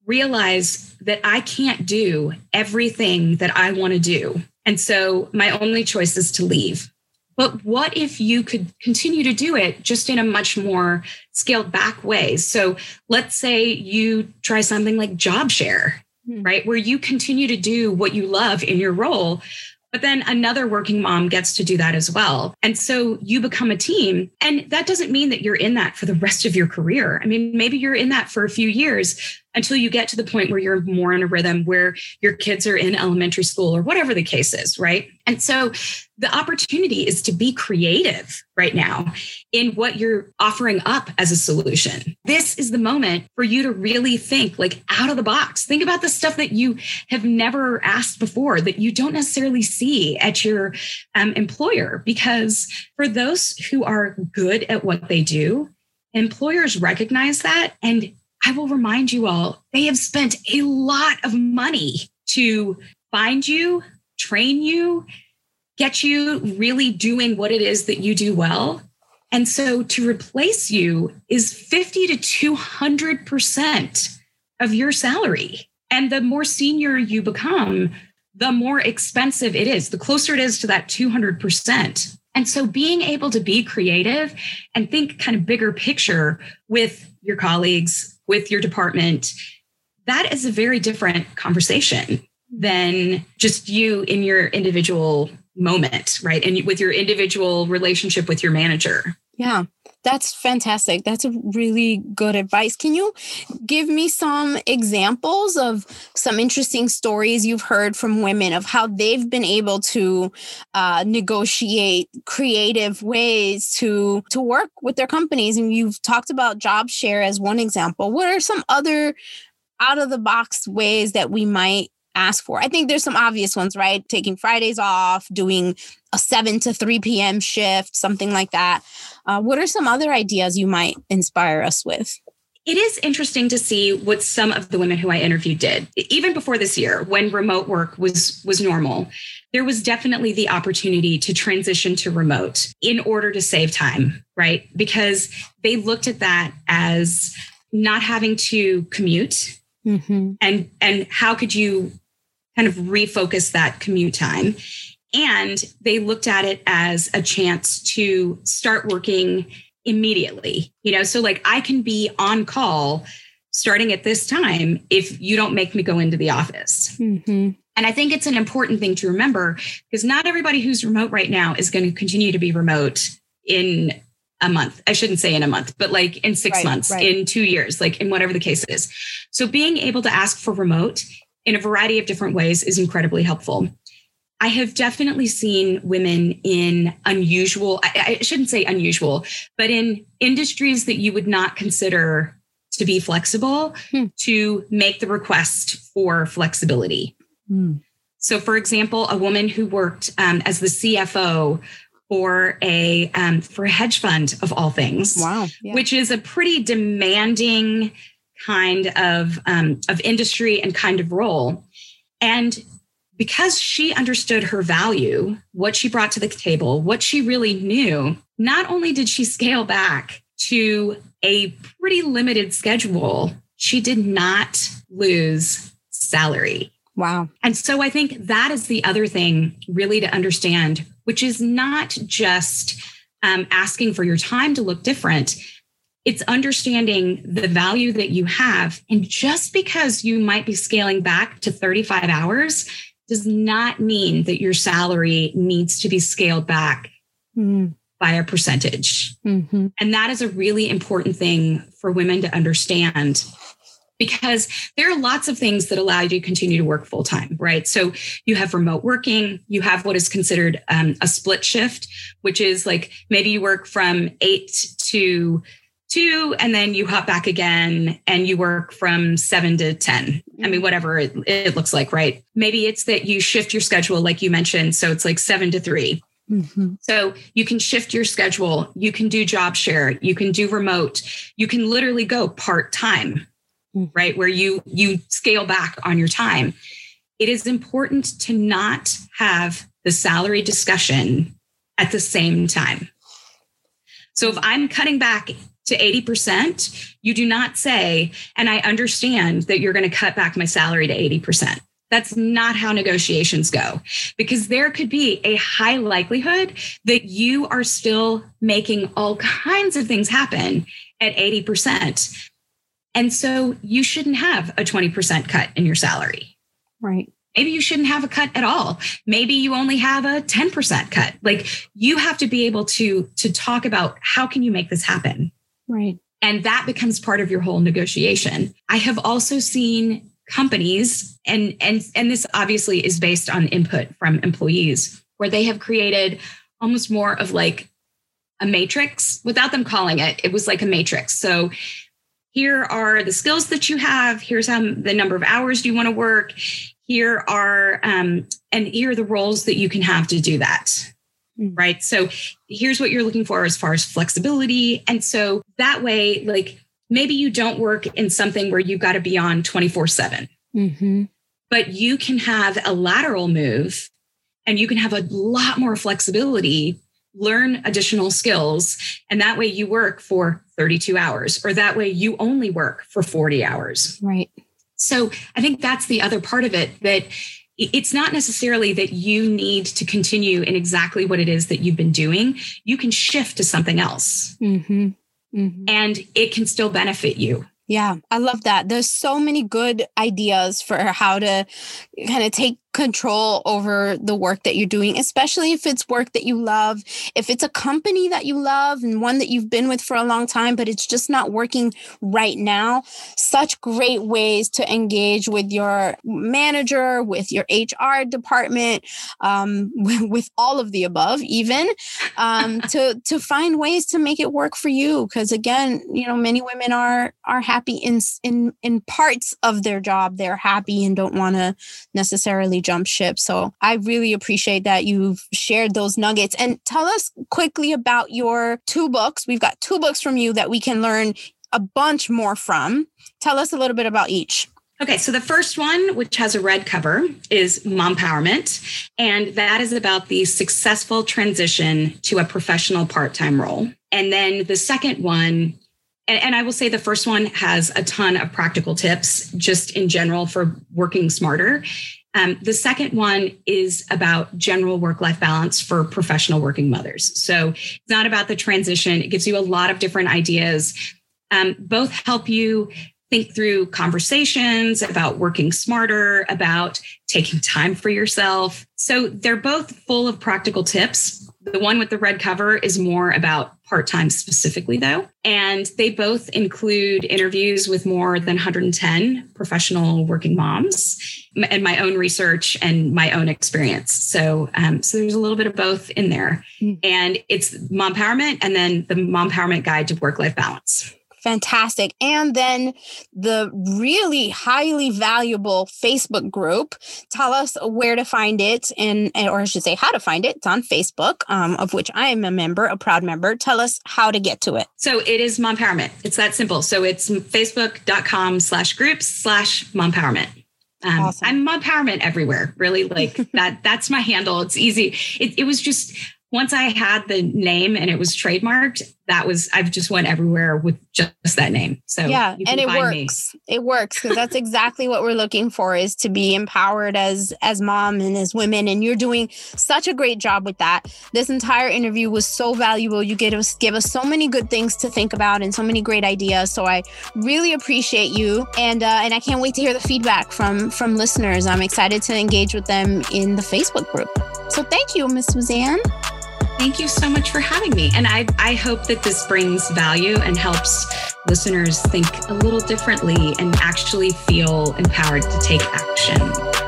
[0.06, 4.42] realize that I can't do everything that I want to do.
[4.66, 6.92] And so my only choice is to leave.
[7.38, 11.72] But what if you could continue to do it just in a much more scaled
[11.72, 12.36] back way?
[12.36, 12.76] So
[13.08, 16.42] let's say you try something like job share, mm-hmm.
[16.42, 16.66] right?
[16.66, 19.44] Where you continue to do what you love in your role,
[19.92, 22.54] but then another working mom gets to do that as well.
[22.62, 24.30] And so you become a team.
[24.42, 27.22] And that doesn't mean that you're in that for the rest of your career.
[27.24, 30.24] I mean, maybe you're in that for a few years until you get to the
[30.24, 33.82] point where you're more in a rhythm where your kids are in elementary school or
[33.82, 35.10] whatever the case is, right?
[35.26, 35.72] And so
[36.20, 39.12] the opportunity is to be creative right now
[39.52, 42.16] in what you're offering up as a solution.
[42.24, 45.66] This is the moment for you to really think like out of the box.
[45.66, 46.78] Think about the stuff that you
[47.10, 50.76] have never asked before that you don't necessarily see at your
[51.16, 52.04] um, employer.
[52.06, 55.70] Because for those who are good at what they do,
[56.14, 57.74] employers recognize that.
[57.82, 58.14] And
[58.46, 62.78] I will remind you all, they have spent a lot of money to
[63.12, 63.84] find you,
[64.18, 65.06] train you,
[65.78, 68.82] get you really doing what it is that you do well.
[69.32, 74.20] And so to replace you is 50 to 200%
[74.60, 75.70] of your salary.
[75.90, 77.92] And the more senior you become,
[78.36, 82.18] the more expensive it is, the closer it is to that 200%.
[82.36, 84.36] And so being able to be creative
[84.76, 89.34] and think kind of bigger picture with your colleagues, with your department,
[90.06, 96.44] that is a very different conversation than just you in your individual moment, right?
[96.46, 99.18] And with your individual relationship with your manager.
[99.38, 99.66] Yeah,
[100.04, 101.04] that's fantastic.
[101.04, 102.76] That's a really good advice.
[102.76, 103.14] Can you
[103.68, 109.30] give me some examples of some interesting stories you've heard from women of how they've
[109.30, 110.32] been able to
[110.74, 115.56] uh, negotiate creative ways to to work with their companies?
[115.56, 118.12] And you've talked about job share as one example.
[118.12, 119.14] What are some other
[119.80, 122.60] out of the box ways that we might ask for.
[122.60, 124.08] I think there's some obvious ones, right?
[124.10, 125.76] Taking Fridays off, doing
[126.12, 127.40] a 7 to 3 p.m.
[127.40, 128.82] shift, something like that.
[129.28, 132.18] Uh, what are some other ideas you might inspire us with?
[132.66, 135.88] It is interesting to see what some of the women who I interviewed did.
[135.96, 139.08] Even before this year, when remote work was was normal,
[139.54, 144.68] there was definitely the opportunity to transition to remote in order to save time, right?
[144.76, 145.30] Because
[145.64, 147.34] they looked at that as
[147.72, 150.34] not having to commute mm-hmm.
[150.42, 151.94] and and how could you
[152.58, 154.56] kind of refocus that commute time.
[155.14, 159.52] And they looked at it as a chance to start working
[159.86, 160.74] immediately.
[160.84, 163.06] You know, so like I can be on call
[163.52, 166.96] starting at this time if you don't make me go into the office.
[167.00, 167.52] Mm-hmm.
[167.76, 169.58] And I think it's an important thing to remember
[169.90, 173.10] because not everybody who's remote right now is going to continue to be remote
[173.46, 174.02] in
[174.42, 174.82] a month.
[174.86, 177.04] I shouldn't say in a month, but like in six right, months, right.
[177.04, 178.94] in two years, like in whatever the case is.
[179.32, 181.04] So being able to ask for remote
[181.46, 183.70] in a variety of different ways is incredibly helpful.
[184.40, 189.26] I have definitely seen women in unusual, I, I, shouldn't say unusual,
[189.58, 192.38] but in industries that you would not consider
[192.74, 194.06] to be flexible hmm.
[194.18, 197.16] to make the request for flexibility.
[197.48, 197.78] Hmm.
[198.20, 201.62] So, for example, a woman who worked um, as the CFO
[202.10, 205.74] for a um, for a hedge fund of all things, wow, yeah.
[205.74, 207.92] which is a pretty demanding
[208.46, 211.64] kind of um, of industry and kind of role
[212.22, 212.64] and
[213.18, 218.18] because she understood her value what she brought to the table what she really knew
[218.38, 221.50] not only did she scale back to a
[221.80, 226.72] pretty limited schedule she did not lose salary.
[226.96, 227.30] Wow.
[227.44, 231.98] And so i think that is the other thing really to understand which is not
[232.06, 232.82] just
[233.24, 235.36] um, asking for your time to look different.
[236.06, 238.82] It's understanding the value that you have.
[238.90, 242.70] And just because you might be scaling back to 35 hours
[243.08, 246.90] does not mean that your salary needs to be scaled back
[247.38, 247.74] mm.
[248.00, 249.16] by a percentage.
[249.26, 249.68] Mm-hmm.
[249.80, 253.24] And that is a really important thing for women to understand
[254.00, 257.36] because there are lots of things that allow you to continue to work full time,
[257.40, 257.68] right?
[257.68, 257.94] So
[258.26, 261.88] you have remote working, you have what is considered um, a split shift,
[262.22, 265.42] which is like maybe you work from eight to
[265.90, 270.04] two and then you hop back again and you work from seven to 10.
[270.04, 270.24] I mean,
[270.54, 270.62] mm-hmm.
[270.62, 272.24] whatever it, it, looks like, right?
[272.36, 274.76] Maybe it's that you shift your schedule, like you mentioned.
[274.76, 276.74] So it's like seven to 3 mm-hmm.
[276.82, 278.72] So you can shift your schedule.
[278.76, 279.92] You can do job share.
[280.02, 281.02] You can do remote.
[281.38, 283.28] You can literally go part time,
[283.76, 283.86] mm-hmm.
[283.94, 284.18] right?
[284.18, 286.54] Where you you scale back on your time.
[287.20, 291.34] It is important to not have the salary discussion
[291.78, 292.90] at the same time.
[294.14, 295.30] So if I'm cutting back
[295.68, 300.36] to 80%, you do not say, and I understand that you're going to cut back
[300.36, 301.60] my salary to 80%.
[301.90, 303.82] That's not how negotiations go
[304.18, 306.54] because there could be a high likelihood
[306.84, 310.66] that you are still making all kinds of things happen
[311.00, 312.30] at 80%.
[312.94, 316.38] And so you shouldn't have a 20% cut in your salary.
[316.82, 317.12] Right.
[317.36, 321.16] maybe you shouldn't have a cut at all maybe you only have a 10% cut
[321.24, 324.84] like you have to be able to to talk about how can you make this
[324.84, 325.32] happen
[325.68, 326.00] right.
[326.22, 328.54] And that becomes part of your whole negotiation.
[328.70, 334.20] I have also seen companies and and and this obviously is based on input from
[334.20, 336.20] employees where they have created
[336.60, 337.70] almost more of like
[338.40, 340.22] a matrix without them calling it.
[340.24, 341.18] It was like a matrix.
[341.18, 341.50] So
[342.32, 344.22] here are the skills that you have.
[344.22, 346.34] Here's how the number of hours you want to work.
[346.84, 350.94] Here are um, and here are the roles that you can have to do that.
[351.38, 351.82] Right?
[351.84, 352.10] So
[352.48, 354.84] here's what you're looking for as far as flexibility.
[354.88, 356.60] And so that way like
[356.90, 361.04] maybe you don't work in something where you've got to be on 24 7 mm-hmm.
[361.50, 363.90] but you can have a lateral move
[364.46, 366.80] and you can have a lot more flexibility
[367.14, 368.78] learn additional skills
[369.10, 373.02] and that way you work for 32 hours or that way you only work for
[373.02, 374.00] 40 hours.
[374.02, 374.30] Right.
[374.76, 377.06] So i think that's the other part of it that
[377.58, 381.76] it's not necessarily that you need to continue in exactly what it is that you've
[381.76, 384.90] been doing you can shift to something else mm-hmm.
[385.36, 385.64] Mm-hmm.
[385.68, 388.70] and it can still benefit you yeah, I love that.
[388.70, 391.46] There's so many good ideas for how to
[392.08, 396.26] kind of take control over the work that you're doing, especially if it's work that
[396.26, 396.84] you love.
[397.16, 400.04] If it's a company that you love and one that you've been with for a
[400.04, 402.84] long time, but it's just not working right now,
[403.18, 408.86] such great ways to engage with your manager, with your HR department,
[409.22, 411.68] um, with all of the above, even
[412.16, 415.08] um, to to find ways to make it work for you.
[415.08, 419.80] Because again, you know, many women are are happy in in in parts of their
[419.80, 420.18] job.
[420.18, 421.56] They're happy and don't want to
[421.96, 423.18] necessarily jump ship.
[423.18, 426.36] So I really appreciate that you've shared those nuggets.
[426.38, 429.26] And tell us quickly about your two books.
[429.26, 431.14] We've got two books from you that we can learn
[431.54, 432.88] a bunch more from.
[433.22, 434.50] Tell us a little bit about each.
[434.80, 438.90] Okay, so the first one, which has a red cover, is Mom Mompowerment.
[439.00, 443.72] And that is about the successful transition to a professional part time role.
[443.92, 445.58] And then the second one,
[446.08, 449.90] and, I will say the first one has a ton of practical tips just in
[449.90, 451.64] general for working smarter.
[452.18, 457.22] Um, the second one is about general work life balance for professional working mothers.
[457.22, 460.74] So it's not about the transition, it gives you a lot of different ideas.
[461.30, 462.72] Um, both help you
[463.12, 468.66] think through conversations about working smarter, about taking time for yourself.
[468.78, 471.30] So they're both full of practical tips.
[471.42, 475.08] The one with the red cover is more about part time specifically, though.
[475.24, 480.98] And they both include interviews with more than 110 professional working moms
[481.50, 483.94] and my own research and my own experience.
[483.94, 486.44] So, um, so there's a little bit of both in there.
[486.62, 486.80] Mm.
[486.84, 490.94] And it's mom Mompowerment and then the mom Mompowerment Guide to Work Life Balance
[491.28, 491.94] fantastic.
[492.00, 492.74] And then
[493.12, 496.76] the really highly valuable Facebook group.
[497.10, 500.38] Tell us where to find it, and or I should say how to find it.
[500.38, 503.36] It's on Facebook, um, of which I am a member, a proud member.
[503.36, 504.68] Tell us how to get to it.
[504.78, 505.92] So it is Mompowerment.
[506.06, 506.62] It's that simple.
[506.62, 510.30] So it's facebook.com slash groups slash Mompowerment.
[510.84, 511.28] Um, awesome.
[511.28, 512.54] I'm Mompowerment everywhere.
[512.58, 513.64] Really, like that.
[513.64, 514.40] That's my handle.
[514.42, 514.96] It's easy.
[515.20, 515.94] It, it was just
[516.32, 520.58] once I had the name and it was trademarked, that was I've just went everywhere
[520.58, 521.82] with just that name.
[521.86, 523.34] So yeah, and it works.
[523.34, 523.42] Me.
[523.48, 527.62] It works because that's exactly what we're looking for is to be empowered as as
[527.62, 528.68] mom and as women.
[528.68, 530.84] And you're doing such a great job with that.
[531.14, 533.02] This entire interview was so valuable.
[533.02, 535.82] You get us give us so many good things to think about and so many
[535.82, 536.52] great ideas.
[536.52, 536.84] So I
[537.16, 540.98] really appreciate you, and uh, and I can't wait to hear the feedback from from
[540.98, 541.46] listeners.
[541.46, 544.10] I'm excited to engage with them in the Facebook group.
[544.50, 545.80] So thank you, Miss Suzanne.
[546.58, 547.92] Thank you so much for having me.
[547.96, 553.36] And I, I hope that this brings value and helps listeners think a little differently
[553.40, 556.67] and actually feel empowered to take action.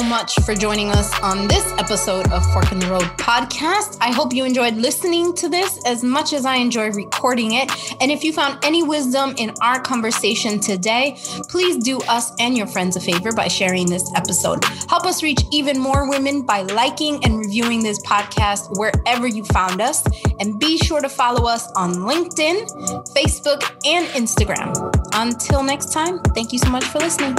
[0.00, 3.96] So much for joining us on this episode of Fork in the Road podcast.
[4.02, 7.70] I hope you enjoyed listening to this as much as I enjoyed recording it.
[8.02, 11.16] And if you found any wisdom in our conversation today,
[11.48, 14.62] please do us and your friends a favor by sharing this episode.
[14.90, 19.80] Help us reach even more women by liking and reviewing this podcast wherever you found
[19.80, 20.04] us.
[20.40, 22.66] And be sure to follow us on LinkedIn,
[23.14, 24.74] Facebook, and Instagram.
[25.14, 27.34] Until next time, thank you so much for listening.